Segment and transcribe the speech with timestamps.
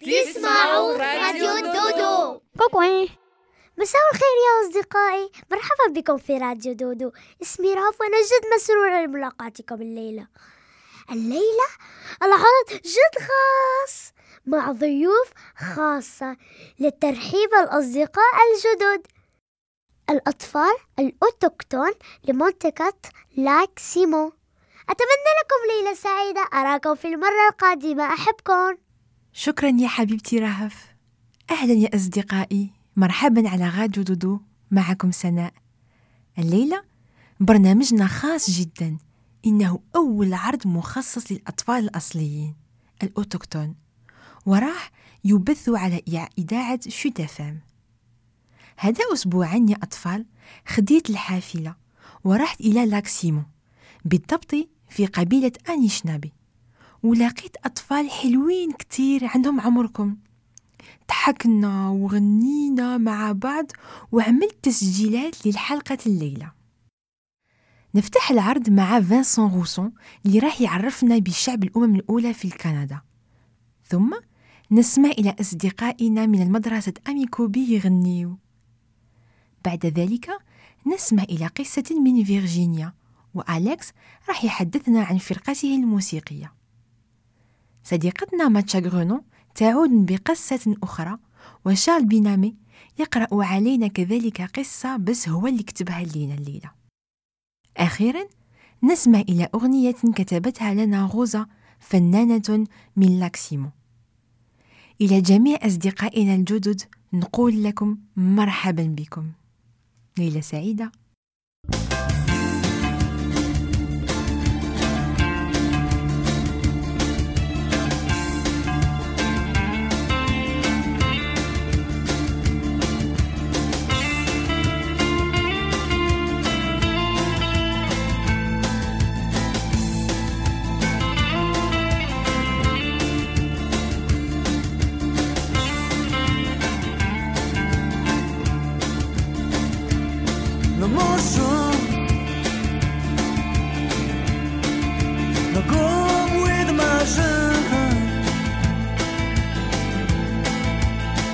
[0.00, 2.40] تسمعوا راديو دودو.
[2.58, 3.08] كوكوين.
[3.78, 5.30] مساء الخير يا أصدقائي.
[5.50, 7.12] مرحبا بكم في راديو دودو.
[7.42, 10.26] اسمي راف وأنا جد مسرورة بملاقاتكم الليلة.
[11.10, 11.68] الليلة
[12.22, 14.12] العرض جد خاص
[14.46, 15.28] مع ضيوف
[15.76, 16.36] خاصة
[16.78, 19.06] لترحيب الأصدقاء الجدد.
[20.10, 21.92] الأطفال الأوتوكتون
[22.24, 22.94] لمنطقة
[23.36, 24.32] لاك سيمو.
[24.88, 26.48] أتمنى لكم ليلة سعيدة.
[26.54, 28.14] أراكم في المرة القادمة.
[28.14, 28.76] أحبكم.
[29.32, 30.94] شكرا يا حبيبتي رهف.
[31.50, 32.70] أهلا يا أصدقائي.
[32.96, 34.40] مرحبا على راديو دودو.
[34.70, 35.52] معكم سناء.
[36.38, 36.82] الليلة
[37.40, 38.98] برنامجنا خاص جدا.
[39.46, 42.54] إنه أول عرض مخصص للأطفال الأصليين
[43.02, 43.74] الأوتوكتون.
[44.46, 44.90] وراح
[45.24, 46.02] يبث على
[46.38, 47.60] إذاعة شتفام
[48.76, 50.26] هذا أسبوعا يا أطفال
[50.66, 51.74] خديت الحافلة
[52.24, 53.42] ورحت إلى لاكسيمو
[54.04, 54.54] بالضبط
[54.88, 56.32] في قبيلة أنيشنابي
[57.02, 60.16] ولقيت أطفال حلوين كتير عندهم عمركم.
[61.08, 63.66] ضحكنا وغنينا مع بعض
[64.12, 66.52] وعملت تسجيلات للحلقة الليلة.
[67.94, 69.92] نفتح العرض مع فانسون روسون
[70.26, 73.00] اللي راح يعرفنا بشعب الأمم الأولى في كندا.
[73.84, 74.14] ثم
[74.70, 78.38] نسمع إلى أصدقائنا من المدرسة أميكوبي يغنيو
[79.64, 80.30] بعد ذلك
[80.86, 82.92] نسمع إلى قصة من فيرجينيا
[83.34, 83.92] وأليكس
[84.28, 86.59] راح يحدثنا عن فرقته الموسيقية.
[87.90, 89.24] صديقتنا ماتشا غرونو
[89.54, 91.18] تعود بقصة أخرى
[91.64, 92.56] وشارل بينامي
[92.98, 96.70] يقرأ علينا كذلك قصة بس هو اللي كتبها لينا الليلة.
[97.76, 98.26] أخيرا
[98.82, 101.46] نسمع إلى أغنية كتبتها لنا غوزا
[101.78, 103.70] فنانة من لاكسيمو.
[105.00, 109.32] إلى جميع أصدقائنا الجدد نقول لكم مرحبا بكم.
[110.18, 110.92] ليلة سعيدة.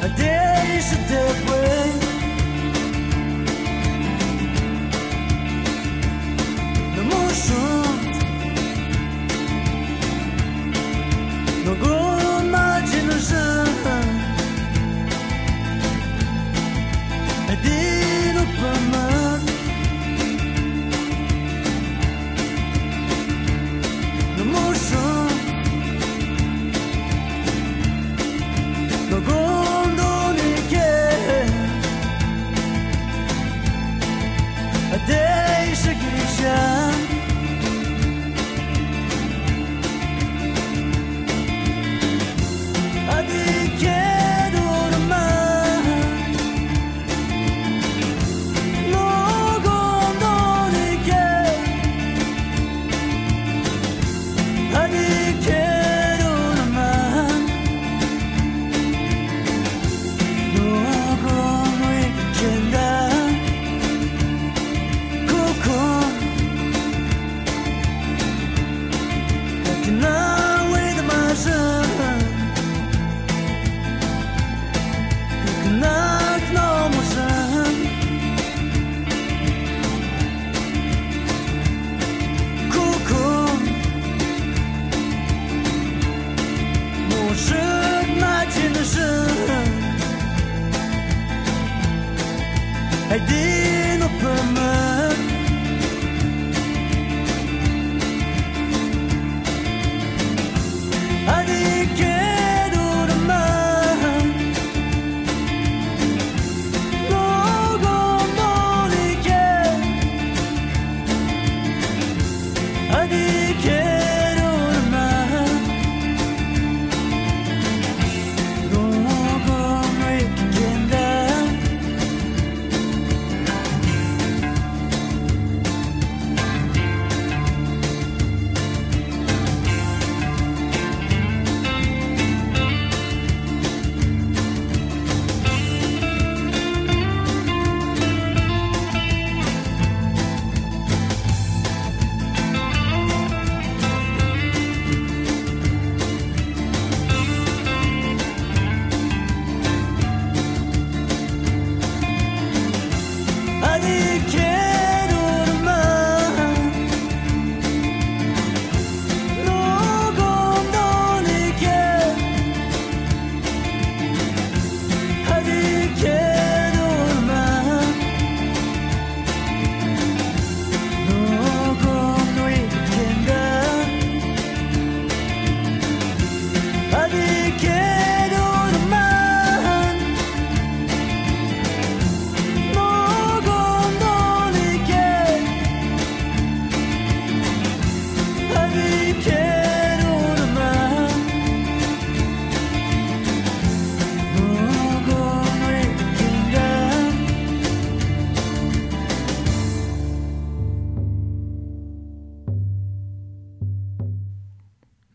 [0.06, 1.25] 爱的你是的。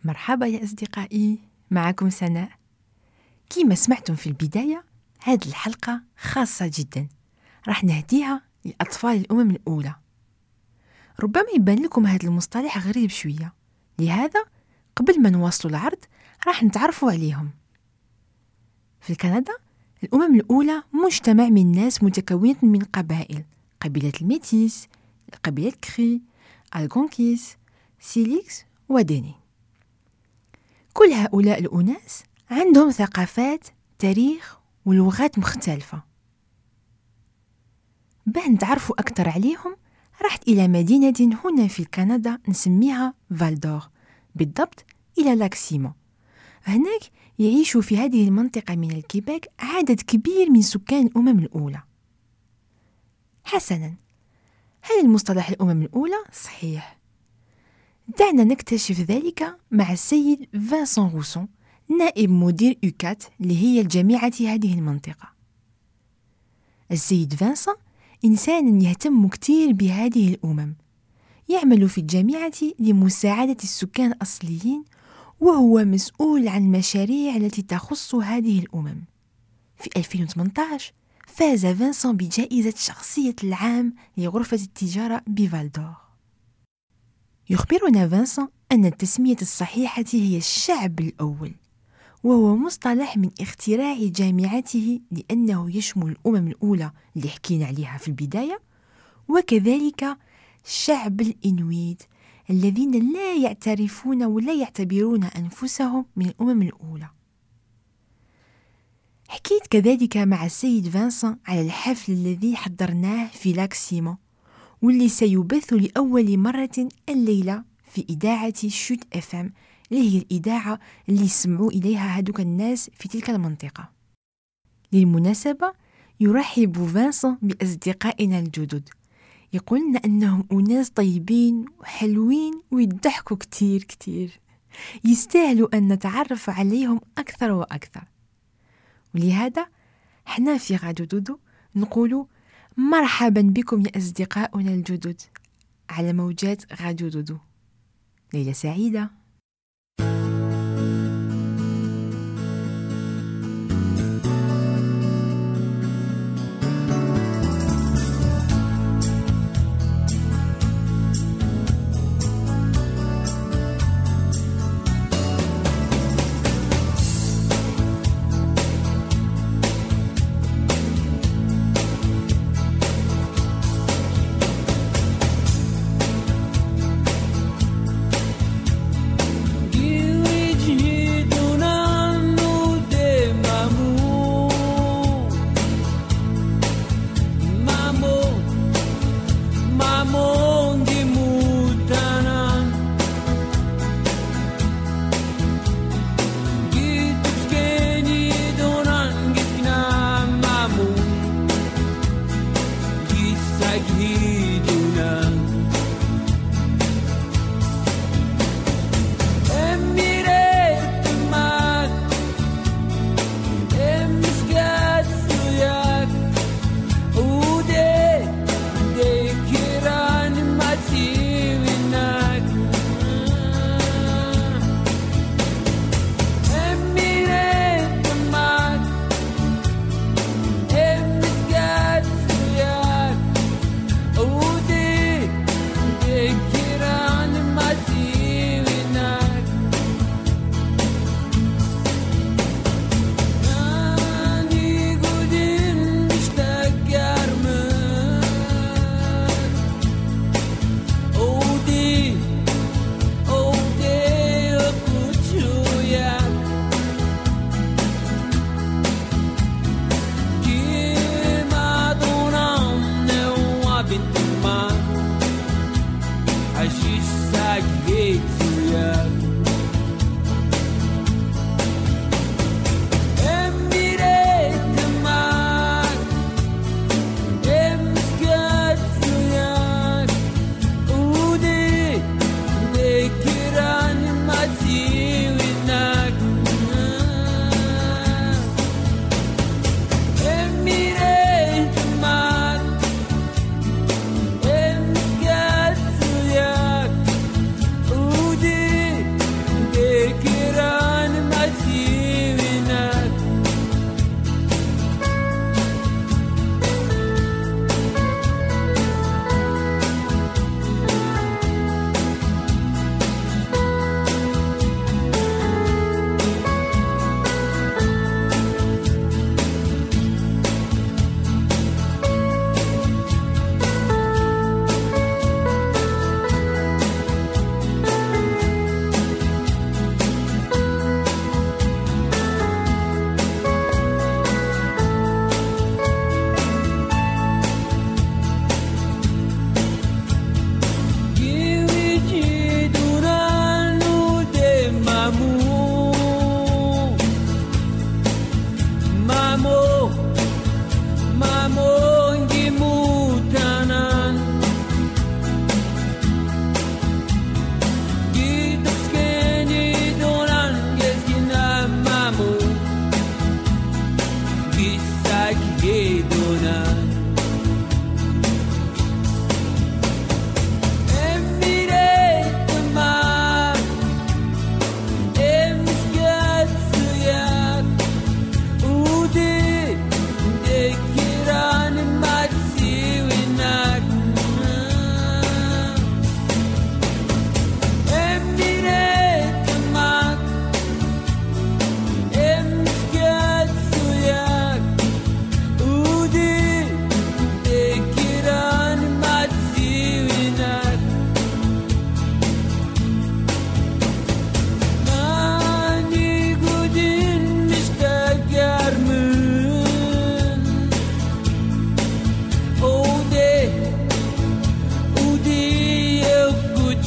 [0.03, 1.39] مرحبا يا أصدقائي
[1.71, 2.49] معكم سناء.
[3.49, 4.83] كما سمعتم في البداية
[5.23, 7.07] هذه الحلقة خاصة جدا.
[7.67, 9.95] راح نهديها لأطفال الأمم الأولى.
[11.19, 13.53] ربما يبان لكم هذا المصطلح غريب شوية.
[13.99, 14.43] لهذا
[14.95, 15.99] قبل ما نواصلوا العرض
[16.47, 17.49] راح نتعرفوا عليهم.
[19.01, 19.53] في كندا
[20.03, 23.43] الأمم الأولى مجتمع من ناس متكون من قبائل.
[23.81, 24.87] قبيلة الميتيس
[25.43, 26.21] قبيلة كري
[26.75, 27.57] الغونكيس
[27.99, 29.40] سيليكس وديني
[30.93, 33.67] كل هؤلاء الأناس عندهم ثقافات
[33.99, 36.03] تاريخ ولغات مختلفة.
[38.25, 39.75] باه نتعرفوا أكثر عليهم
[40.25, 43.89] رحت إلى مدينة هنا في كندا نسميها فالدور
[44.35, 44.85] بالضبط
[45.17, 45.91] إلى لاكسيمو
[46.63, 47.01] هناك
[47.39, 51.81] يعيش في هذه المنطقة من الكيباك عدد كبير من سكان الأمم الأولى.
[53.43, 53.93] حسنا
[54.81, 57.00] هل المصطلح الأمم الأولى صحيح؟
[58.07, 61.47] دعنا نكتشف ذلك مع السيد فانسون روسون
[61.99, 65.31] نائب مدير UQAT اللي هي الجامعة هذه المنطقة.
[66.91, 67.75] السيد فانسون
[68.25, 70.75] إنسان يهتم كثير بهذه الأمم.
[71.49, 74.83] يعمل في الجامعة لمساعدة السكان الأصليين
[75.39, 79.01] وهو مسؤول عن المشاريع التي تخص هذه الأمم.
[79.77, 80.93] في 2018
[81.27, 86.10] فاز فانسون بجائزة شخصية العام لغرفة التجارة بفالدور.
[87.51, 91.51] يخبرنا فانسون أن التسمية الصحيحة هي الشعب الأول
[92.23, 98.61] وهو مصطلح من اختراع جامعته لأنه يشمل الأمم الأولى اللي حكينا عليها في البداية
[99.27, 100.17] وكذلك
[100.65, 102.03] شعب الإنويت
[102.49, 107.09] الذين لا يعترفون ولا يعتبرون أنفسهم من الأمم الأولى.
[109.27, 114.17] حكيت كذلك مع السيد فانسون على الحفل الذي حضرناه في لاك سيمون.
[114.81, 119.53] واللي سيبث لأول مرة الليلة في إذاعة شوت FM.
[119.91, 123.91] اللي هي الإذاعة اللي يسمعوا إليها هذوك الناس في تلك المنطقة.
[124.93, 125.73] للمناسبة
[126.19, 128.89] يرحب فانسون بأصدقائنا الجدد.
[129.53, 134.39] يقولن أنهم أناس طيبين وحلوين ويضحكوا كتير كتير.
[135.03, 138.03] يستاهلوا أن نتعرف عليهم أكثر وأكثر.
[139.15, 139.67] ولهذا
[140.25, 141.37] حنا في غادو دودو
[141.75, 142.25] نقولوا
[142.77, 145.21] مرحبا بكم يا أصدقاؤنا الجدد
[145.89, 147.37] على موجات غاديو دودو.
[148.33, 149.20] ليلة سعيدة.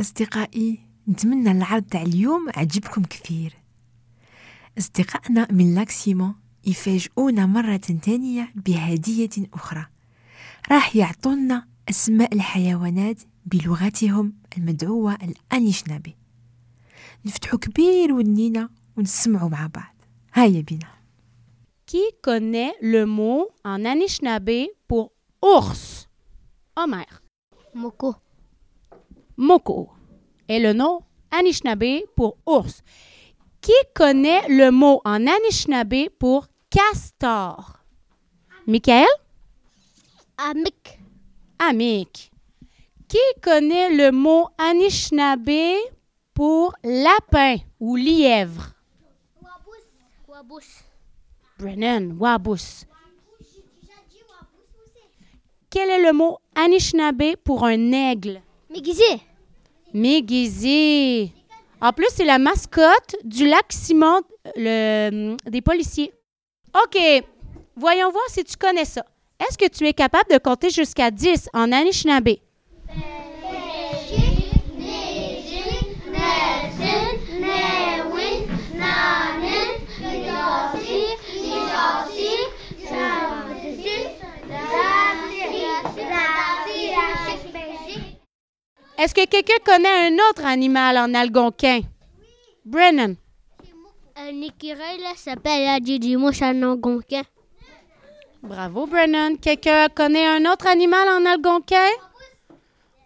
[0.00, 3.54] أصدقائي نتمنى العرض تاع اليوم عجبكم كثير
[4.78, 6.34] أصدقائنا من لاكسيمون
[6.66, 9.86] يفاجئونا مرة تانية بهدية أخرى
[10.70, 16.16] راح يعطونا أسماء الحيوانات بلغتهم المدعوة الأنيشنابي
[17.24, 19.94] نفتحوا كبير ودنينا ونسمعوا مع بعض
[20.34, 20.96] هيا بنا
[21.86, 26.08] Qui connaît le mot en Anishinaabe pour ours?
[26.76, 27.06] Homer.
[27.74, 28.16] Moko.
[29.36, 29.90] Moko
[30.48, 31.00] est le nom
[31.30, 32.82] Anishinaabe pour ours.
[33.60, 37.80] Qui connaît le mot en Anishinaabe pour castor?
[38.66, 39.06] Michael?
[40.38, 40.98] Amik.
[41.58, 42.30] Amik.
[43.08, 45.76] Qui connaît le mot Anishinaabe
[46.32, 48.72] pour lapin ou lièvre?
[50.28, 50.84] Wabus.
[51.58, 52.86] Brennan, Wabus.
[55.68, 58.40] Quel est le mot Anishinaabe pour un aigle?
[58.76, 59.20] Migizé.
[59.94, 61.32] Mégisé.
[61.80, 64.20] En plus, c'est la mascotte du lac Simon
[64.54, 66.12] des policiers.
[66.74, 66.98] OK.
[67.74, 69.04] Voyons voir si tu connais ça.
[69.40, 72.36] Est-ce que tu es capable de compter jusqu'à 10 en Anishinaabe?
[88.98, 91.80] Est-ce que quelqu'un connaît un autre animal en algonquin?
[92.64, 93.16] Brennan.
[94.16, 97.22] Un écureuil là s'appelle la Didi Mouche en algonquin.
[98.42, 99.36] Bravo, Brennan.
[99.36, 101.90] Quelqu'un connaît un autre animal en algonquin?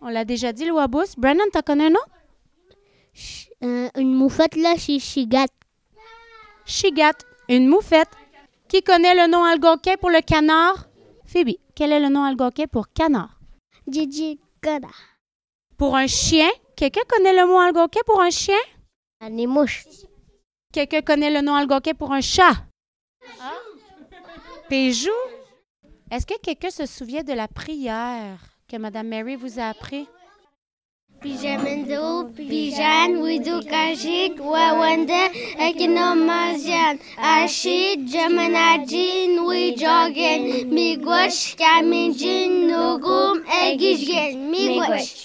[0.01, 1.17] On l'a déjà dit, le wabus.
[1.19, 2.09] Brennan, t'en connais un autre?
[3.65, 5.49] Euh, une moufette là, c'est Chigat.
[6.65, 7.19] Chigat,
[7.49, 8.11] une moufette.
[8.69, 10.87] Qui connaît le nom algonquin pour le canard?
[11.27, 13.41] Phoebe, quel est le nom algonquin pour canard?
[13.89, 14.89] Didi Gada.
[15.81, 18.63] Pour un chien, quelqu'un connaît le mot algonquin pour un chien?
[19.31, 19.87] Les mouches.
[20.75, 22.53] Quelqu'un connaît le nom algonquin pour un chat?
[24.69, 25.09] Péjou?
[26.11, 30.07] Est-ce que quelqu'un se souvient de la prière que Mme Mary vous a appris?
[31.23, 45.20] Pijamendo, pijan, widu kajik, wawanda, ekinomasian, ashid, jamanajin, wijogin, migwash, kaminjin, nugum, egishgen, migwash.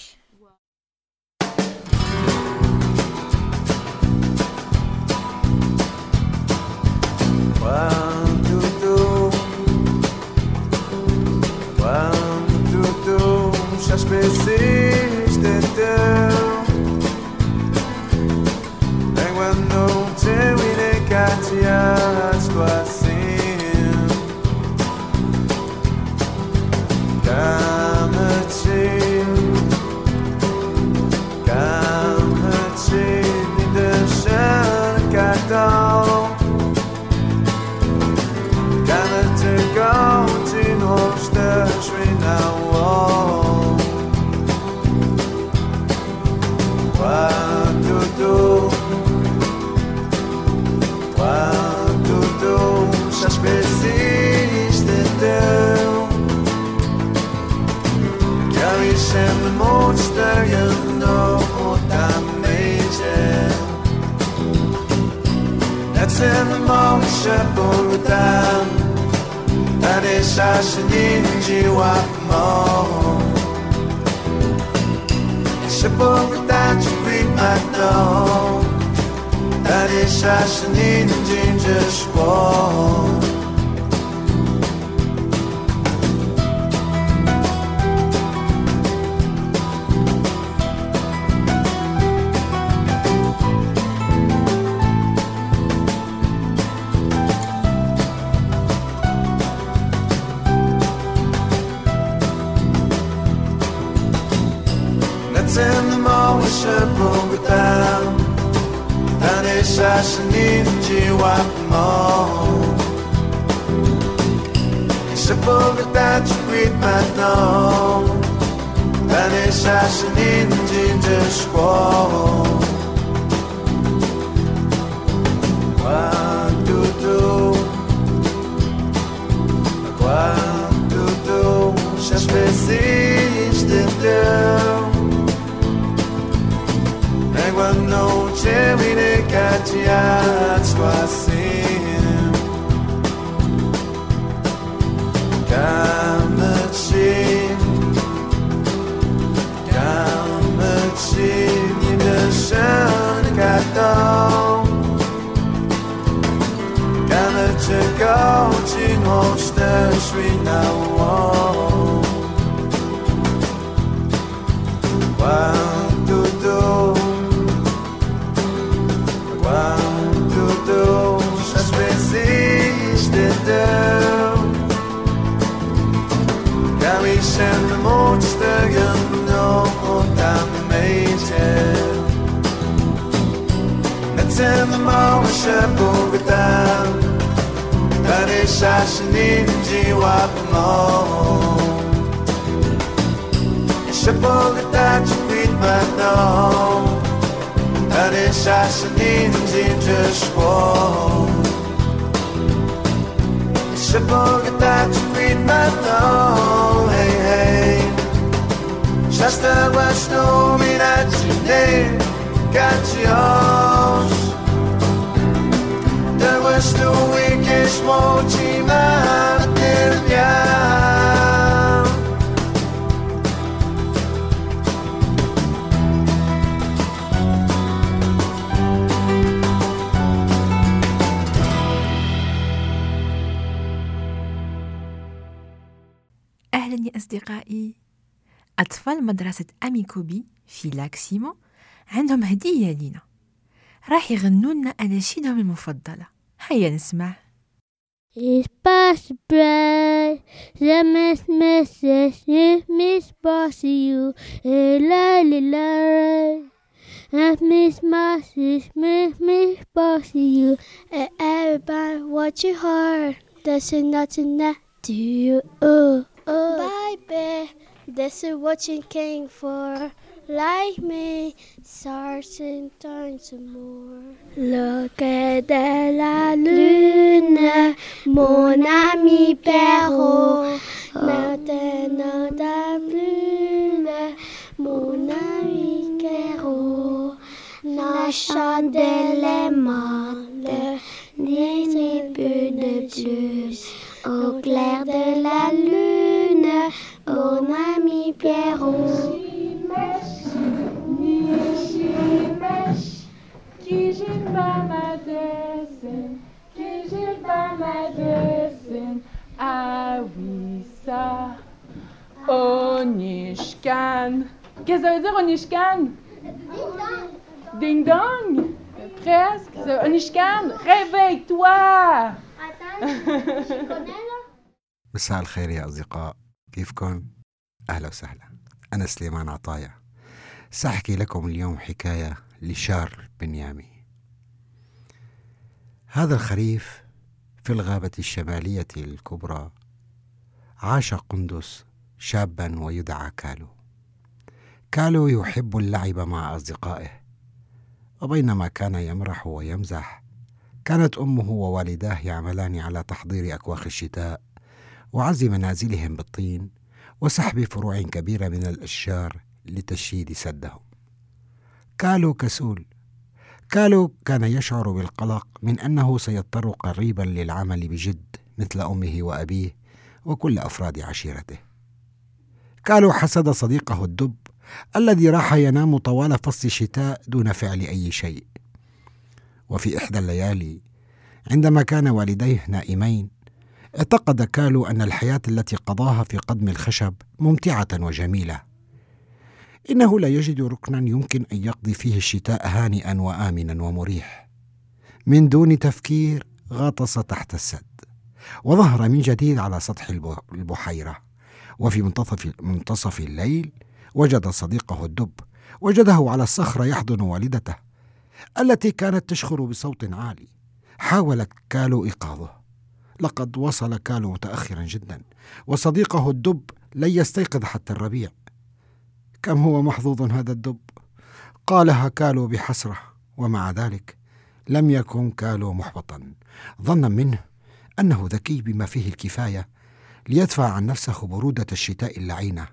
[66.66, 67.76] sepultar mo.
[70.26, 73.18] desastre o amor.
[75.68, 78.60] Sepultar de primadão
[79.64, 83.25] a desastre de esforço.
[106.55, 108.21] read my know.
[109.19, 110.41] That is us in just walk.
[110.41, 112.51] שבוגדם תניש השנים ג'יוואק מו
[115.15, 118.05] שבוגדם צ'קווית מתנו
[119.07, 122.43] תניש השנים ג'ינג'ר שקוו
[125.83, 127.19] Quando tu
[129.99, 131.41] Quando tu
[132.05, 134.84] já especiste teu
[137.56, 137.88] come
[138.36, 141.56] ciemnikać jadła syn.
[146.96, 147.94] in
[149.70, 151.20] kamyczin,
[151.82, 154.64] nie deszanka tą.
[157.08, 160.04] Kamyczek godzin, łoż też
[160.44, 160.62] na
[160.96, 162.06] łąk.
[165.18, 165.65] Wow.
[177.36, 182.04] känner motståndet något av mig själv
[184.18, 186.88] Ett tänder morgonköp och vidare
[188.04, 191.60] Där det kärsen inte givar på morgon
[193.86, 196.88] Jag köper vidare till skitmattan
[197.90, 200.16] Där det kärsen inte givar
[203.76, 206.65] Shipoga that you read my thoughts
[210.60, 211.98] Minachine
[212.54, 214.12] Kachios
[216.18, 220.32] Te Washno Wikish Mochi Matilya
[236.54, 237.74] أهلا يا أصدقائي
[238.86, 241.36] أطفال مدرسة أميكوبي في لاك سيمو
[241.88, 243.00] عندهم هدية لينا
[243.88, 246.06] راح يغنوا لنا أناشيدهم المفضلة
[246.46, 247.16] هيا نسمع
[248.18, 250.22] Ich passe près,
[250.58, 251.08] je me
[251.40, 255.70] message, je miss bossy you, et la la la.
[257.12, 260.56] I miss my sis, miss miss bossy you,
[260.90, 263.16] and everybody watch your heart.
[263.44, 265.42] That's nothing that to you.
[265.60, 266.96] Oh, oh.
[267.08, 267.50] Baby,
[267.86, 269.92] this is what you came for.
[270.28, 272.72] Like me, stars and
[273.52, 274.02] more.
[274.36, 280.60] Look at la lune, mon ami Perrault.
[280.94, 283.88] Maintenant ta lune,
[284.58, 287.16] mon ami Perrault.
[287.62, 290.50] La chandelle est morte,
[291.18, 293.85] un peu de plus.
[294.06, 296.46] Au clair de la lune,
[297.08, 299.16] oh mamie Pierrot.
[309.38, 311.30] Ah oui, ça.
[312.28, 314.22] Onishkan.
[314.64, 315.90] Qu'est-ce que ça veut dire, Onishkan?
[316.22, 317.58] Ding-dong.
[317.58, 318.54] Ding-dong?
[319.02, 319.84] Presque.
[319.84, 322.25] Onishkan, réveille-toi!
[324.94, 326.16] مساء الخير يا أصدقاء.
[326.52, 327.06] كيفكم؟
[327.70, 328.36] أهلا وسهلا.
[328.72, 329.74] أنا سليمان عطايا.
[330.50, 333.84] سأحكي لكم اليوم حكاية لشار بنيامي.
[335.86, 336.84] هذا الخريف
[337.44, 339.50] في الغابة الشمالية الكبرى
[340.58, 341.64] عاش قندس
[341.98, 343.48] شابا ويدعى كالو.
[344.72, 347.00] كالو يحب اللعب مع أصدقائه
[348.00, 350.05] وبينما كان يمرح ويمزح
[350.66, 354.20] كانت أمه ووالداه يعملان على تحضير أكواخ الشتاء
[354.92, 356.50] وعزل منازلهم بالطين
[357.00, 360.60] وسحب فروع كبيرة من الأشجار لتشييد سدهم.
[361.78, 362.66] كالو كسول
[363.50, 369.56] كالو كان يشعر بالقلق من أنه سيضطر قريبا للعمل بجد مثل أمه وأبيه
[370.04, 371.38] وكل أفراد عشيرته.
[372.64, 374.14] كالو حسد صديقه الدب
[374.76, 378.24] الذي راح ينام طوال فصل الشتاء دون فعل أي شيء.
[379.48, 380.60] وفي إحدى الليالي
[381.30, 383.16] عندما كان والديه نائمين
[383.78, 388.42] اعتقد كالو أن الحياة التي قضاها في قدم الخشب ممتعة وجميلة.
[389.70, 394.28] إنه لا يجد ركنا يمكن أن يقضي فيه الشتاء هانئا وآمنا ومريح.
[395.06, 397.80] من دون تفكير غطس تحت السد
[398.44, 399.88] وظهر من جديد على سطح
[400.32, 400.96] البحيرة.
[401.58, 403.52] وفي منتصف, منتصف الليل
[403.94, 405.12] وجد صديقه الدب
[405.60, 407.65] وجده على الصخرة يحضن والدته.
[408.38, 410.28] التي كانت تشخر بصوت عالي.
[410.78, 412.30] حاولت كالو إيقاظه.
[413.00, 415.02] لقد وصل كالو متأخرا جدا
[415.46, 418.10] وصديقه الدب لن يستيقظ حتى الربيع.
[419.22, 420.58] كم هو محظوظ هذا الدب؟
[421.46, 422.78] قالها كالو بحسرة
[423.16, 423.96] ومع ذلك
[424.48, 426.12] لم يكن كالو محبطا.
[426.62, 427.18] ظنا منه
[427.78, 429.48] أنه ذكي بما فيه الكفاية
[430.08, 432.48] ليدفع عن نفسه برودة الشتاء اللعينة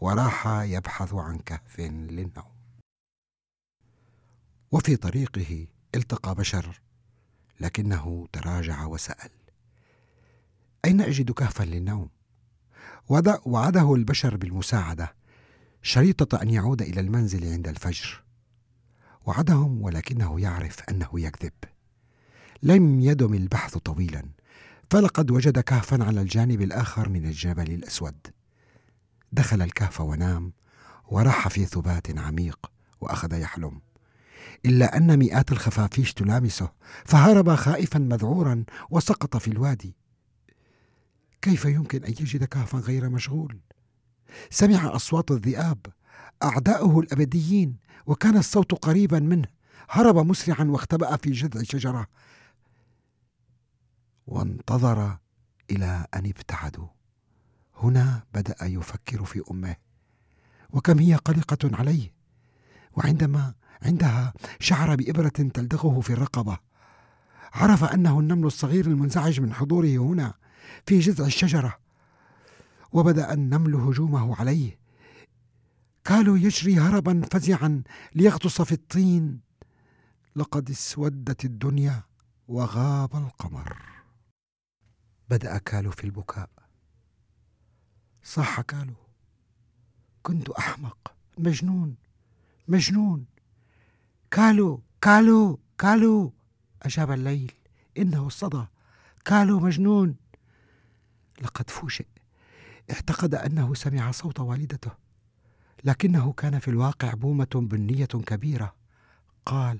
[0.00, 2.51] وراح يبحث عن كهف للنوم.
[4.72, 6.80] وفي طريقه التقى بشر
[7.60, 9.30] لكنه تراجع وسأل
[10.84, 12.08] أين أجد كهفا للنوم؟
[13.46, 15.14] وعده البشر بالمساعدة
[15.82, 18.22] شريطة أن يعود إلى المنزل عند الفجر.
[19.26, 21.52] وعدهم ولكنه يعرف أنه يكذب.
[22.62, 24.24] لم يدم البحث طويلا
[24.90, 28.26] فلقد وجد كهفا على الجانب الآخر من الجبل الأسود.
[29.32, 30.52] دخل الكهف ونام
[31.08, 33.80] وراح في ثبات عميق وأخذ يحلم.
[34.66, 36.72] إلا أن مئات الخفافيش تلامسه
[37.04, 39.96] فهرب خائفا مذعورا وسقط في الوادي.
[41.42, 43.60] كيف يمكن أن يجد كهفا غير مشغول؟
[44.50, 45.86] سمع أصوات الذئاب
[46.42, 47.76] أعداؤه الأبديين
[48.06, 49.48] وكان الصوت قريبا منه.
[49.90, 52.06] هرب مسرعا واختبأ في جذع شجرة
[54.26, 55.18] وانتظر
[55.70, 56.88] إلى أن ابتعدوا.
[57.76, 59.76] هنا بدأ يفكر في أمه.
[60.70, 62.12] وكم هي قلقة عليه.
[62.92, 66.58] وعندما عندها شعر بإبرة تلدغه في الرقبة.
[67.52, 70.34] عرف أنه النمل الصغير المنزعج من حضوره هنا
[70.86, 71.78] في جذع الشجرة.
[72.92, 74.78] وبدأ النمل هجومه عليه.
[76.04, 77.82] كالو يجري هربا فزعا
[78.14, 79.40] ليغطس في الطين.
[80.36, 82.02] لقد اسودت الدنيا
[82.48, 83.82] وغاب القمر.
[85.30, 86.50] بدأ كالو في البكاء.
[88.22, 88.94] صاح كالو.
[90.22, 91.14] كنت أحمق.
[91.38, 91.96] مجنون.
[92.68, 93.24] مجنون.
[94.32, 96.32] كالو كالو كالو
[96.82, 97.52] أجاب الليل
[97.98, 98.64] إنه الصدى.
[99.24, 100.16] كالو مجنون.
[101.42, 102.06] لقد فوشئ.
[102.90, 104.90] اعتقد أنه سمع صوت والدته.
[105.84, 108.74] لكنه كان في الواقع بومة بنية كبيرة.
[109.46, 109.78] قال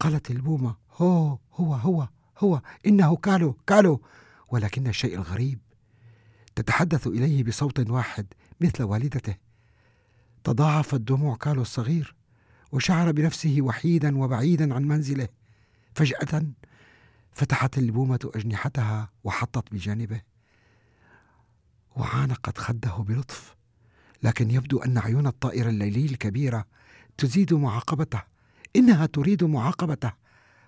[0.00, 4.02] قالت البومة هو هو هو هو إنه كالو كالو
[4.48, 5.58] ولكن الشيء الغريب
[6.54, 8.26] تتحدث إليه بصوت واحد
[8.60, 9.36] مثل والدته.
[10.44, 12.21] تضاعفت دموع كالو الصغير.
[12.72, 15.28] وشعر بنفسه وحيدا وبعيدا عن منزله.
[15.94, 16.44] فجأة
[17.32, 20.20] فتحت البومة أجنحتها وحطت بجانبه.
[21.96, 23.56] وعانقت خده بلطف.
[24.22, 26.64] لكن يبدو أن عيون الطائر الليلي الكبيرة
[27.18, 28.22] تزيد معاقبته.
[28.76, 30.12] إنها تريد معاقبته.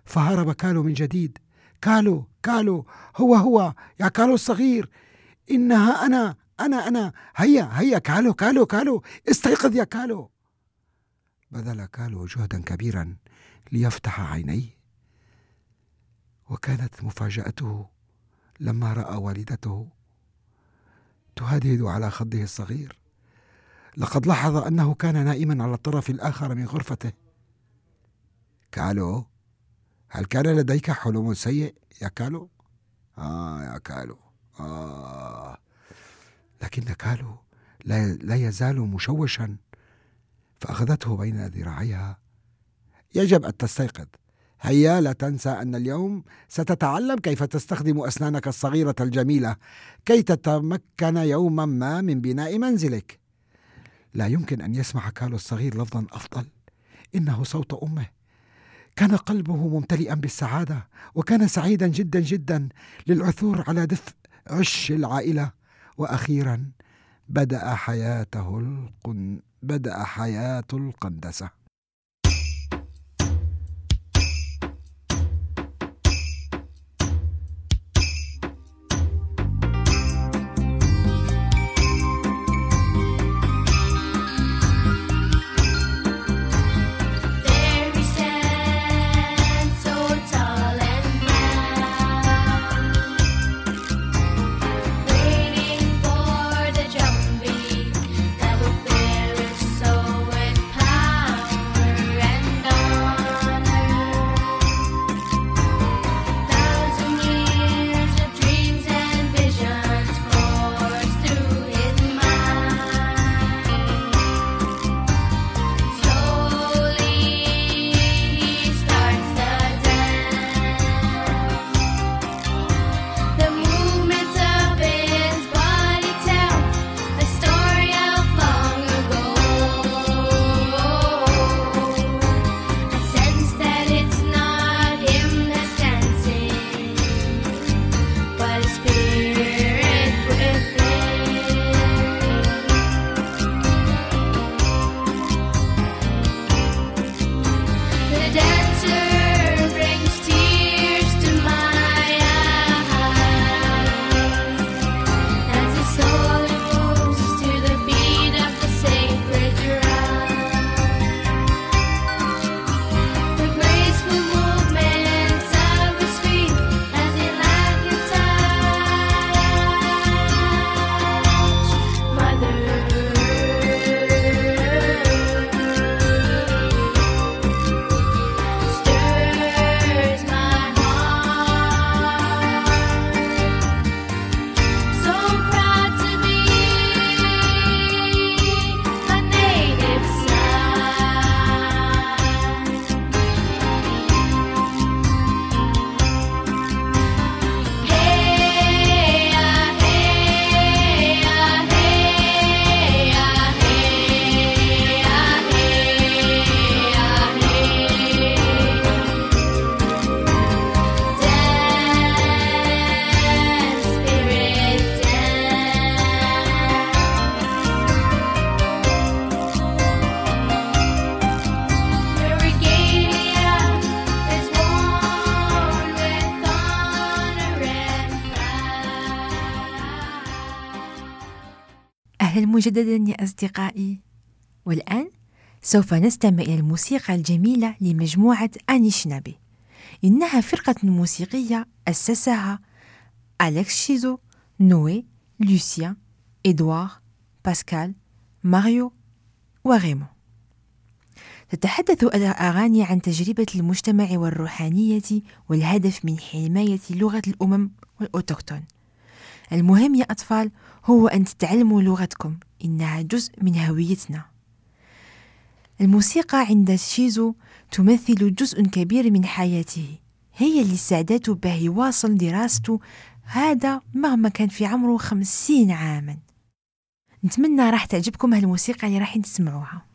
[0.05, 1.39] فهرب كالو من جديد.
[1.83, 2.87] كالو كالو
[3.17, 4.89] هو هو يا كالو الصغير.
[5.51, 7.13] إنها أنا أنا أنا.
[7.37, 9.03] هيا هيا كالو كالو كالو.
[9.31, 10.31] استيقظ يا كالو.
[11.55, 13.17] بذل كالو جهدا كبيرا
[13.73, 14.71] ليفتح عينيه.
[16.51, 17.89] وكانت مفاجأته
[18.61, 19.89] لما رأى والدته
[21.37, 22.99] تهدهد على خده الصغير.
[23.97, 27.13] لقد لاحظ أنه كان نائما على الطرف الآخر من غرفته.
[28.73, 29.27] كالو
[30.09, 32.51] هل كان لديك حلم سيء يا كالو؟
[33.19, 34.19] آه يا كالو.
[34.61, 35.59] آه.
[36.63, 37.37] لكن كالو
[37.85, 39.57] لا, لا يزال مشوشا
[40.61, 42.19] فأخذته بين ذراعيها.
[43.15, 44.07] يجب أن تستيقظ.
[44.61, 49.57] هيا لا تنسى أن اليوم ستتعلم كيف تستخدم أسنانك الصغيرة الجميلة
[50.05, 53.21] كي تتمكن يوما ما من بناء منزلك.
[54.15, 56.47] لا يمكن أن يسمع كالو الصغير لفظا أفضل.
[57.15, 58.07] إنه صوت أمه.
[58.97, 62.69] كان قلبه ممتلئا بالسعادة وكان سعيدا جدا جدا
[63.07, 64.13] للعثور على دفء
[64.47, 65.51] عش العائلة.
[65.97, 66.71] وأخيرا
[67.29, 71.51] بدأ حياته القن بدأ حياة القندسة
[232.67, 234.01] مجددا يا أصدقائي.
[234.67, 235.11] والآن
[235.63, 239.39] سوف نستمع إلى الموسيقى الجميلة لمجموعة أنيشنابي
[240.05, 242.61] إنها فرقة موسيقية أسسها
[243.41, 244.19] أليكس شيزو
[244.61, 245.05] نوي
[245.41, 245.97] لوسيان
[246.47, 246.91] إدوار
[247.45, 247.95] باسكال
[248.45, 248.93] ماريو
[249.65, 250.07] وريمون
[251.49, 258.65] تتحدث الأغاني عن تجربة المجتمع والروحانية والهدف من حماية لغة الأمم والأوتوكتون
[259.55, 260.51] المهم يا أطفال
[260.85, 264.25] هو أن تتعلموا لغتكم إنها جزء من هويتنا.
[265.81, 267.35] الموسيقى عند شيزو
[267.71, 269.99] تمثل جزء كبير من حياته.
[270.37, 272.81] هي اللي ساعدته به يواصل دراسته
[273.25, 276.17] هذا مهما كان في عمره خمسين عاما.
[277.25, 279.94] نتمنى راح تعجبكم هالموسيقى اللي راح تسمعوها.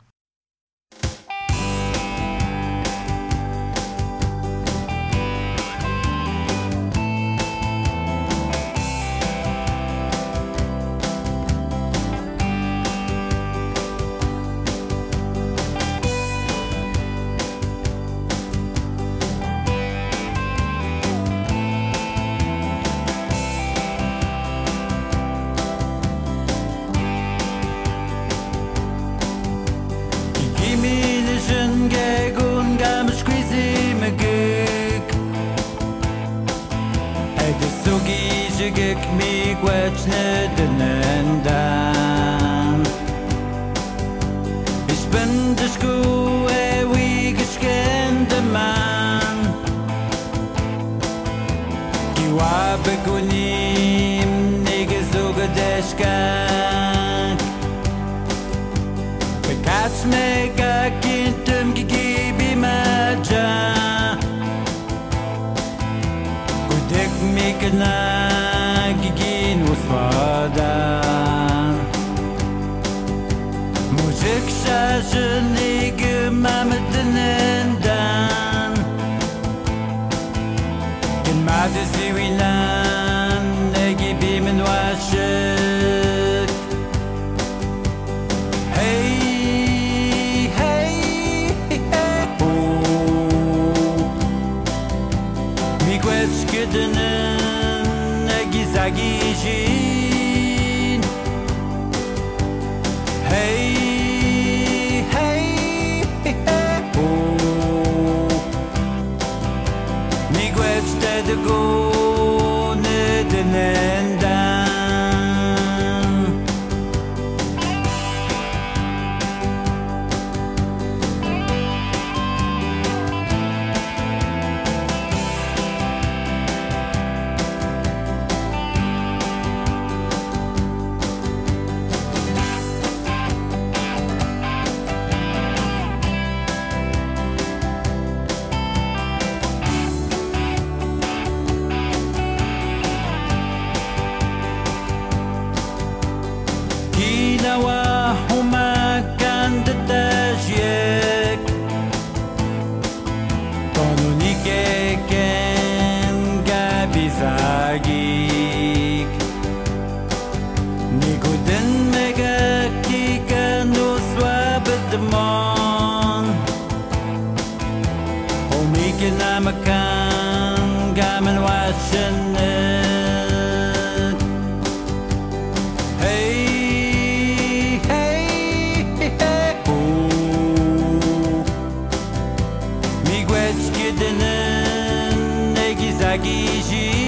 [186.20, 186.99] consegue girar.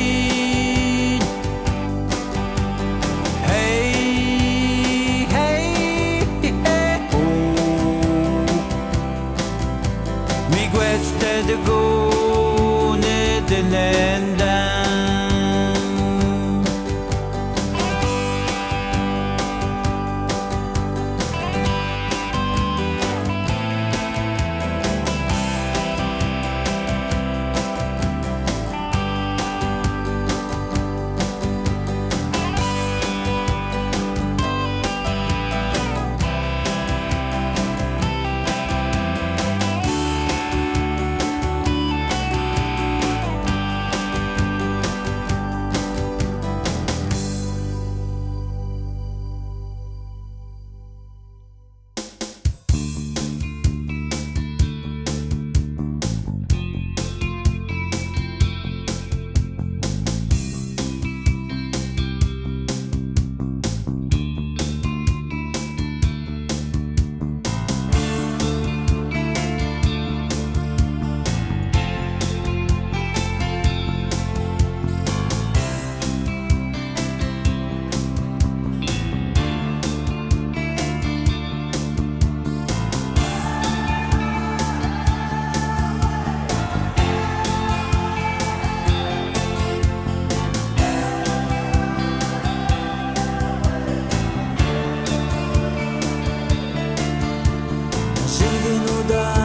[99.01, 99.40] saudade.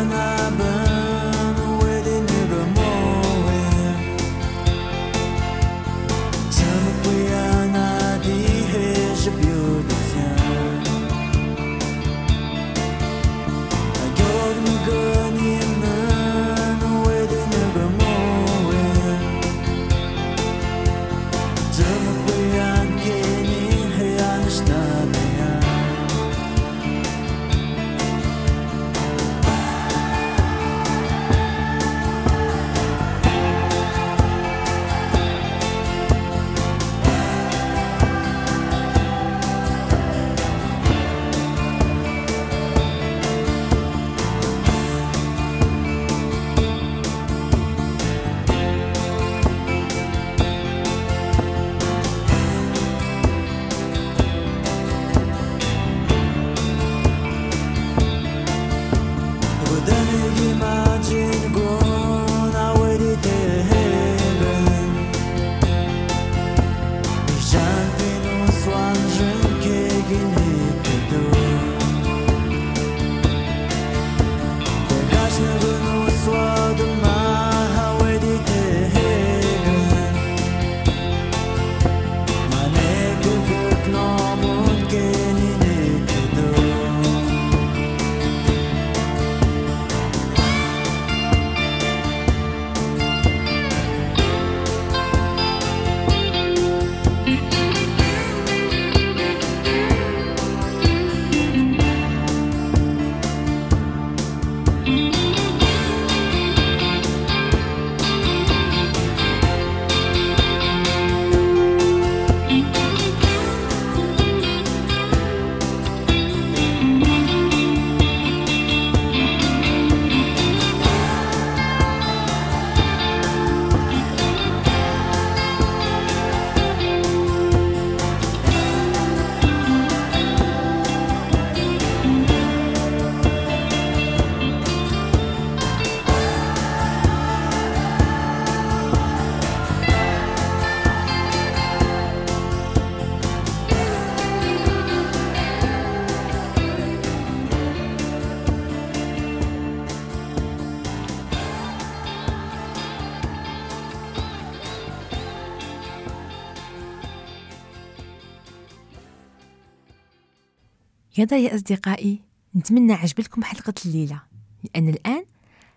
[161.18, 162.22] يا يا أصدقائي
[162.56, 164.22] نتمنى عجبتكم حلقة الليلة.
[164.64, 165.24] لأن الآن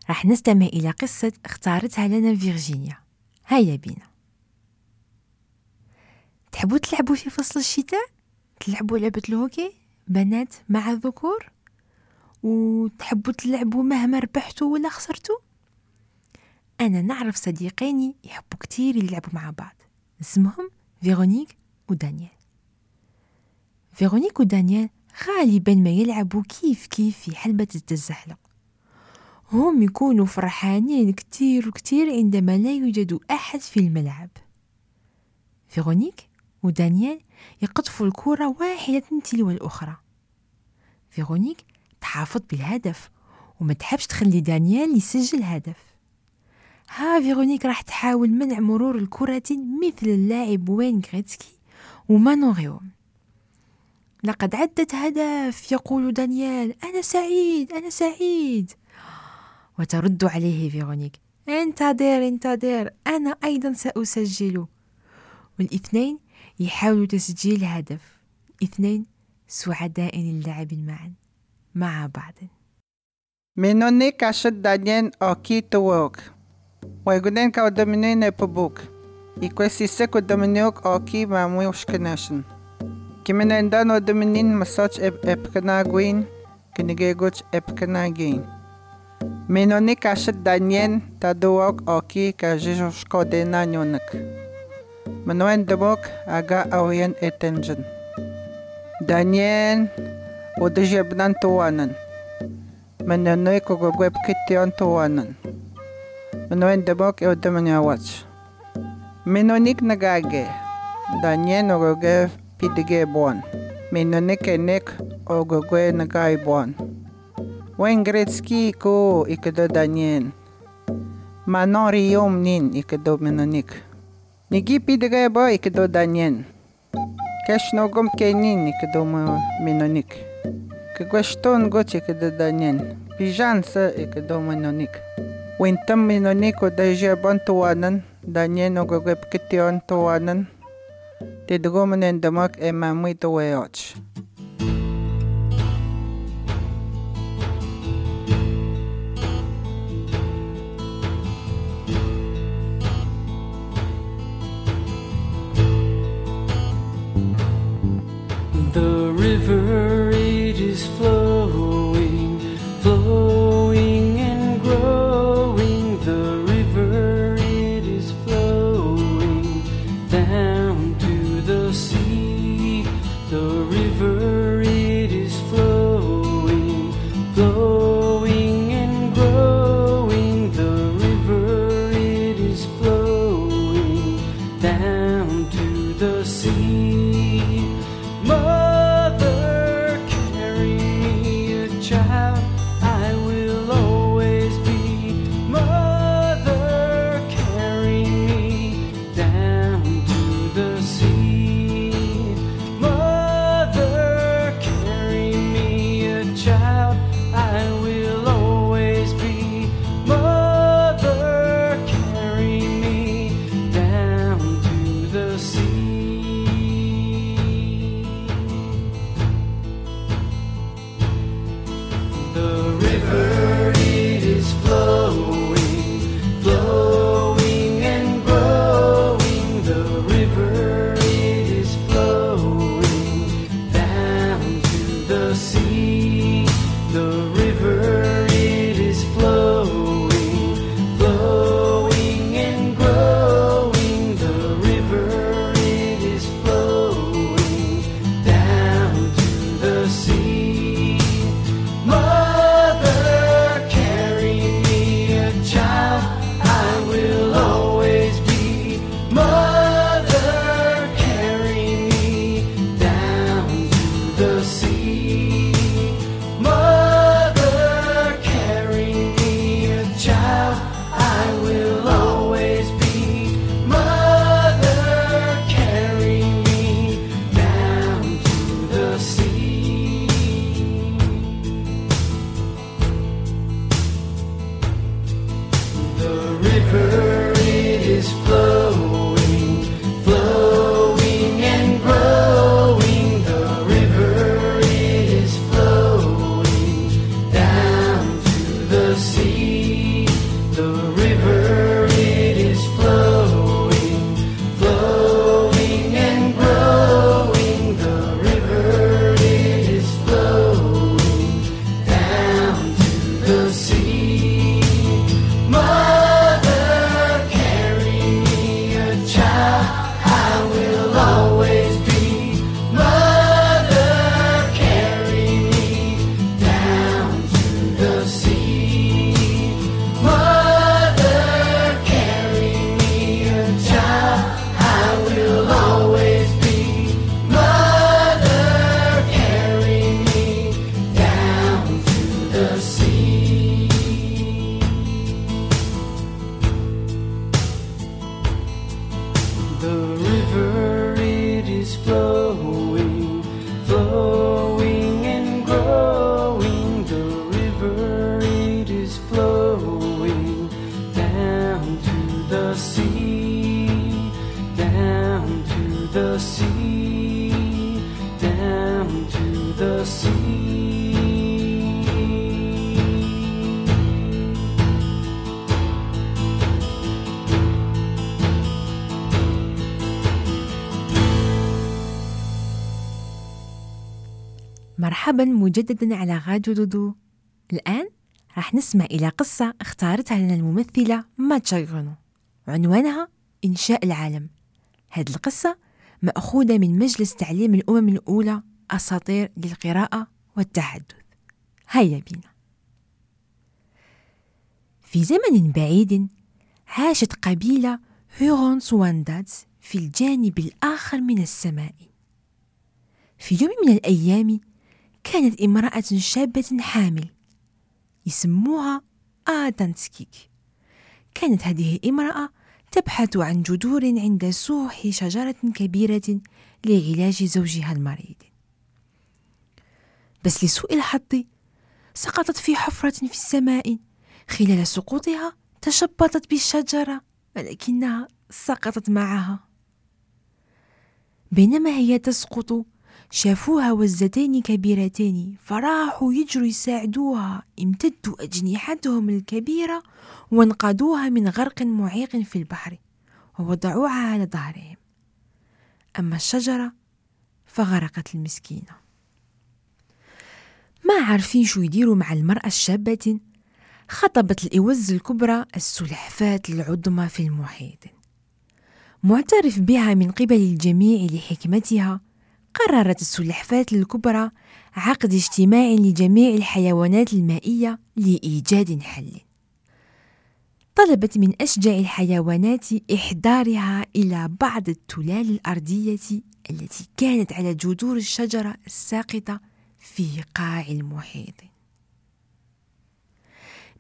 [0.09, 2.97] راح نستمع إلى قصة اختارتها لنا فيرجينيا.
[3.47, 4.09] هيا بينا.
[6.51, 8.05] تحبوا تلعبوا في فصل الشتاء؟
[8.59, 9.73] تلعبوا لعبة الهوكي؟
[10.07, 11.51] بنات مع الذكور؟
[12.43, 15.37] وتحبوا تلعبوا مهما ربحتوا ولا خسرتوا؟
[16.81, 19.75] أنا نعرف صديقين يحبوا كتير يلعبوا مع بعض.
[20.21, 20.69] اسمهم
[21.01, 21.57] فيرونيك
[21.89, 22.29] ودانيال
[23.93, 24.89] فيرونيك ودانيال
[25.27, 28.37] غالبا ما يلعبوا كيف كيف في حلبة التزحلق
[29.51, 34.29] هم يكونوا فرحانين كتير وكتير عندما لا يوجد أحد في الملعب.
[35.67, 36.29] فيرونيك
[36.63, 37.19] ودانيال
[37.61, 39.95] يقطفوا الكرة واحدة تلو الأخرى.
[41.09, 41.65] فيرونيك
[42.01, 43.09] تحافظ بالهدف
[43.59, 45.77] وما تحبش تخلي دانيال يسجل هدف.
[46.89, 49.43] ها فيرونيك راح تحاول منع مرور الكرة
[49.83, 51.53] مثل اللاعب وين غريتسكي
[52.09, 52.89] ومانون ريوم
[54.23, 56.75] لقد عدت هدف يقول دانيال.
[56.83, 58.71] أنا سعيد أنا سعيد.
[59.79, 61.19] وترد عليه فيرونيك.
[61.49, 62.89] انتظر انتظر.
[63.07, 64.65] أنا أيضا سأسجل.
[65.59, 66.19] والاثنين
[66.59, 68.19] يحاولوا تسجيل هدف.
[68.63, 69.05] اثنين
[69.47, 71.13] سعداء اللعب معا
[71.75, 72.33] مع بعض.
[73.57, 76.15] Menone cachet Daniel aqui tuok.
[77.05, 78.79] Waigunen ka domine ne pubuk.
[79.41, 81.83] I questi seco dominiok aqui ma muios
[83.29, 86.25] Kiminendan o dominin masoch epkanaguin,
[86.73, 88.41] kinigeguch epkanagin.
[89.45, 94.07] Minonik axet danien taduok oki kajixoxkodena nyonak.
[95.29, 97.85] Manoen domok aga aoyen etenjen.
[99.05, 99.93] Danien
[100.57, 101.93] odejebnan tuanan.
[103.05, 105.37] Manonoi kogogweb kition tuanan.
[106.49, 108.25] Manoen domok eodemanyawach.
[109.25, 110.49] Minonik nagage.
[111.21, 113.39] Danien ogogev pidige bon.
[113.91, 114.91] Menoneke nek
[115.25, 116.75] ogogue nagai bon.
[117.79, 120.33] Wengretski ko ikedo danien.
[121.47, 123.71] Manori yom nin ikedo menonik.
[124.51, 126.43] Nigi pidige bo ikedo danien.
[127.47, 129.07] Kešno gom kenin ikedo
[129.63, 130.19] menonik.
[130.97, 132.99] Kagwashton goč ikedo danien.
[133.17, 134.99] Pižan se ikedo menonik.
[135.59, 138.03] Wintam menonik odeže bon tuanan.
[138.27, 140.58] Danien ogogue pketion tuanan.
[141.47, 143.95] te dgomen en damak e ma muito weoch.
[385.09, 386.93] مرحبا مجددا على راديو دودو.
[387.53, 387.89] الآن
[388.37, 391.93] راح نسمع إلى قصة اختارتها لنا الممثلة ماتشا غرونو
[392.47, 393.07] عنوانها
[393.45, 394.29] إنشاء العالم.
[394.89, 395.57] هذه القصة
[396.01, 400.07] مأخوذة من مجلس تعليم الأمم الأولى أساطير للقراءة
[400.37, 400.95] والتحدث.
[401.69, 402.31] هيا بنا
[404.81, 406.07] في زمن بعيد
[406.67, 407.79] عاشت قبيلة
[408.17, 411.75] هيرون وانداتس في الجانب الآخر من السماء.
[413.17, 414.39] في يوم من الأيام
[415.13, 417.09] كانت امرأة شابة حامل
[418.05, 418.81] يسموها
[419.27, 420.29] آدانسكيك
[421.15, 422.29] كانت هذه الامرأة
[422.71, 426.21] تبحث عن جذور عند سوح شجرة كبيرة
[426.65, 428.15] لعلاج زوجها المريض.
[430.25, 431.23] بس لسوء الحظ
[431.93, 433.77] سقطت في حفرة في السماء.
[434.29, 437.01] خلال سقوطها تشبطت بالشجرة
[437.35, 439.47] ولكنها سقطت معها.
[441.31, 442.65] بينما هي تسقط
[443.11, 445.35] شافوها وزتين كبيرتين.
[445.43, 447.43] فراحوا يجروا يساعدوها.
[447.61, 449.83] امتدوا أجنحتهم الكبيرة
[450.31, 452.77] وانقذوها من غرق معيق في البحر
[453.39, 454.75] ووضعوها على ظهرهم.
[455.99, 456.73] أما الشجرة
[457.45, 458.79] فغرقت المسكينة.
[460.85, 463.19] ما عارفين شو يديروا مع المرأة الشابة؟
[463.89, 467.79] خطبت الإوز الكبرى السلحفاة العظمى في المحيط.
[469.03, 472.01] معترف بها من قبل الجميع لحكمتها
[472.53, 474.31] قررت السلحفاة الكبرى
[474.75, 479.11] عقد اجتماع لجميع الحيوانات المائية لإيجاد حل.
[480.75, 485.99] طلبت من أشجع الحيوانات إحضارها إلى بعض التلال الأرضية
[486.49, 489.39] التي كانت على جذور الشجرة الساقطة
[489.79, 491.35] في قاع المحيط.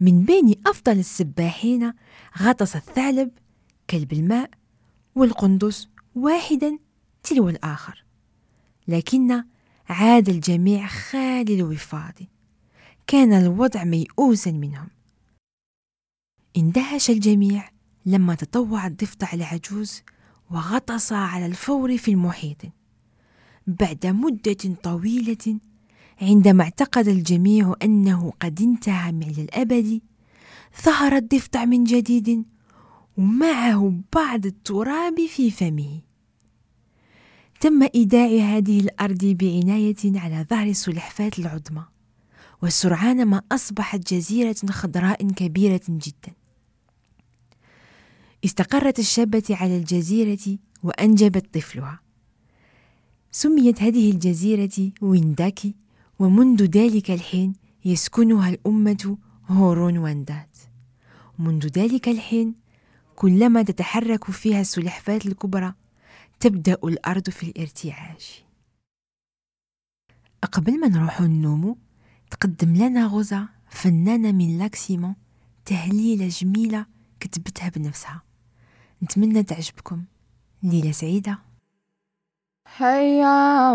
[0.01, 1.93] من بين أفضل السباحين
[2.41, 3.31] غطس الثعلب
[3.89, 4.49] كلب الماء
[5.15, 6.79] والقندس واحدا
[7.23, 8.08] تلو الآخر.
[8.89, 9.43] لكن
[9.89, 12.13] عاد الجميع خالي الوفاض.
[13.07, 14.87] كان الوضع ميؤوسا منهم.
[16.57, 17.69] اندهش الجميع
[18.05, 20.01] لما تطوع الضفدع العجوز
[20.51, 22.57] وغطس على الفور في المحيط.
[23.67, 25.59] بعد مدة طويلة
[26.21, 30.01] عندما اعتقد الجميع أنه قد انتهى من الأبد
[30.83, 32.45] ظهر الضفدع من جديد
[33.17, 36.08] ومعه بعض التراب في فمه.
[37.59, 41.83] تم إيداع هذه الأرض بعناية على ظهر السلحفاة العظمى
[42.61, 46.33] وسرعان ما أصبحت جزيرة خضراء كبيرة جدا.
[48.45, 51.99] استقرت الشابة على الجزيرة وأنجبت طفلها.
[53.31, 55.75] سميت هذه الجزيرة وينداكي
[56.19, 57.53] ومنذ ذلك الحين
[57.85, 60.57] يسكنها الأمة هورون واندات.
[61.39, 62.55] منذ ذلك الحين
[63.15, 65.73] كلما تتحرك فيها السلحفاة الكبرى
[66.39, 68.43] تبدأ الأرض في الارتعاش.
[70.51, 71.75] قبل ما نروح النوم
[72.31, 75.15] تقدم لنا غزة فنانة من لاكسيمون
[75.65, 76.85] تهليلة جميلة
[77.19, 78.21] كتبتها بنفسها.
[79.03, 80.03] نتمنى تعجبكم.
[80.63, 81.39] ليلة سعيدة.
[82.77, 83.71] هيا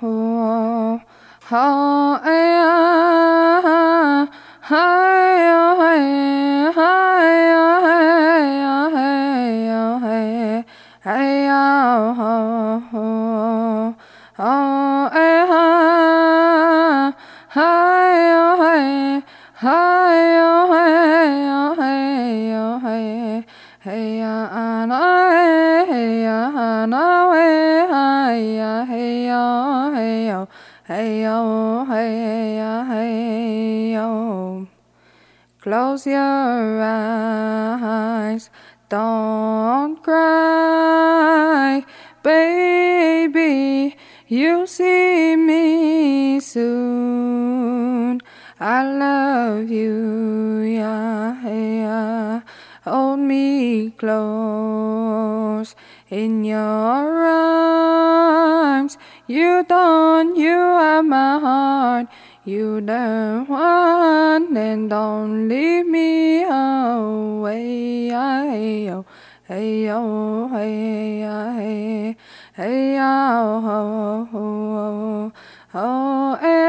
[0.00, 1.00] هيا
[4.68, 6.49] هيا هيا.
[36.00, 38.48] Close your eyes,
[38.88, 41.84] don't cry,
[42.22, 43.98] baby.
[44.26, 48.22] You'll see me soon.
[48.58, 52.40] I love you, yeah, yeah.
[52.84, 55.76] Hold me close
[56.08, 58.96] in your arms.
[59.26, 62.06] You don't, you are my heart.
[62.42, 68.08] You don't want and don't leave me away.
[68.08, 69.04] Hey, yo,
[69.46, 72.16] hey, oh, yo, oh, hey, hey,
[72.54, 75.32] hey, oh, oh, oh, oh,
[75.74, 76.59] oh, oh,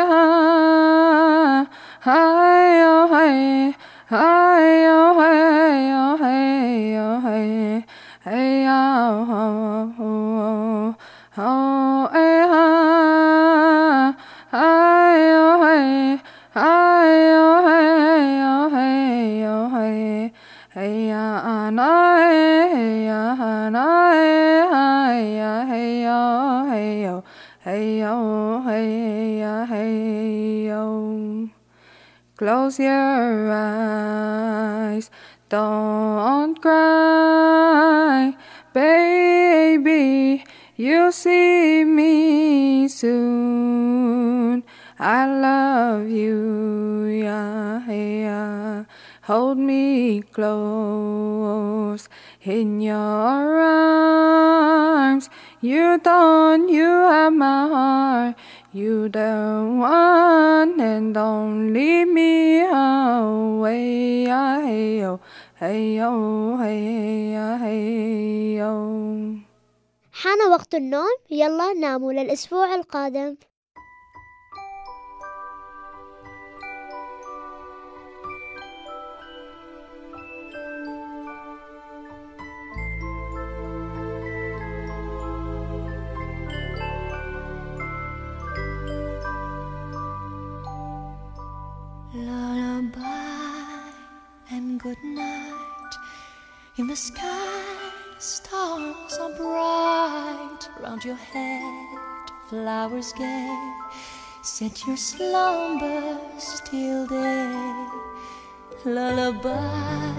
[50.31, 52.09] close
[52.43, 52.97] in your
[53.61, 55.29] arms.
[55.61, 58.35] You don't, you have my heart.
[58.73, 59.33] You the
[59.77, 64.25] one and don't leave me away.
[64.25, 65.19] Hey yo,
[65.59, 68.71] hey yo, hey yeah, hey yo.
[70.13, 73.35] حان وقت النوم يلا ناموا للأسبوع القادم
[92.81, 93.91] Lullaby
[94.49, 95.93] and good night.
[96.77, 97.79] In the sky,
[98.17, 100.67] stars are bright.
[100.81, 103.73] Round your head, flowers gay.
[104.41, 107.87] Set your slumbers till day.
[108.83, 110.15] Lullaby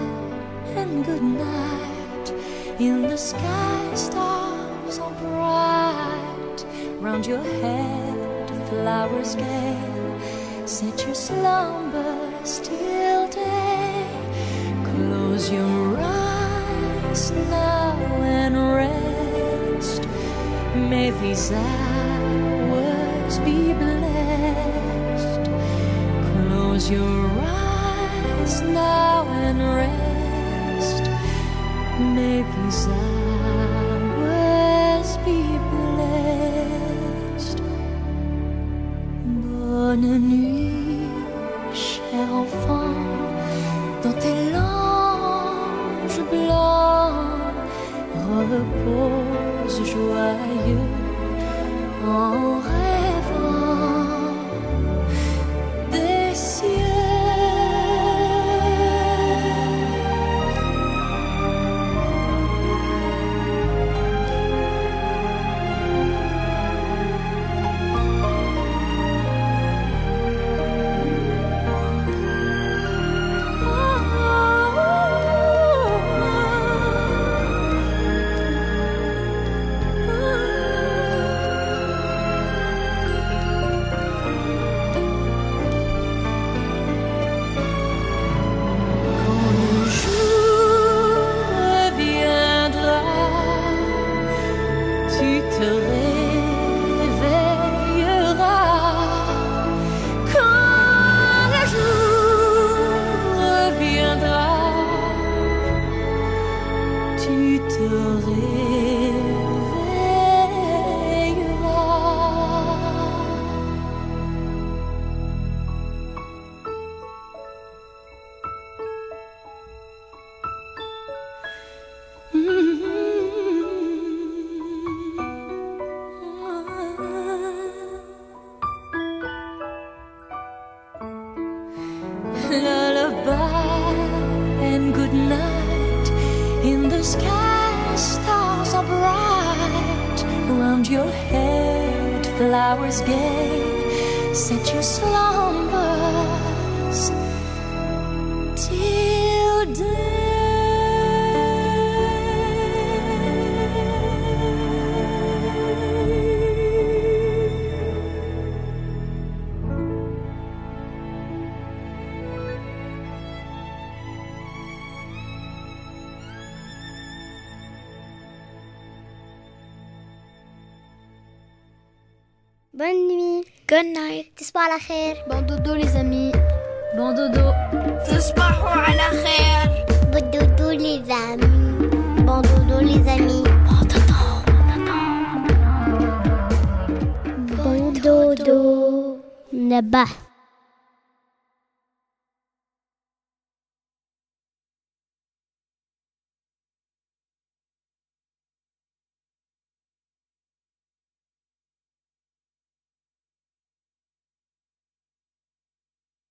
[0.79, 2.33] and good night.
[2.79, 6.65] In the sky, stars are bright.
[7.01, 9.77] Round your head, flowers gay.
[10.65, 12.12] Set your slumbers
[12.43, 14.05] till day.
[14.83, 20.03] Close your eyes now and rest.
[20.75, 25.49] May these hours be blessed.
[26.31, 31.03] Close your eyes now and rest.
[31.99, 33.97] May these hours
[35.25, 35.41] be
[35.71, 37.59] blessed.
[39.25, 40.32] Bonne
[174.73, 175.23] para hacer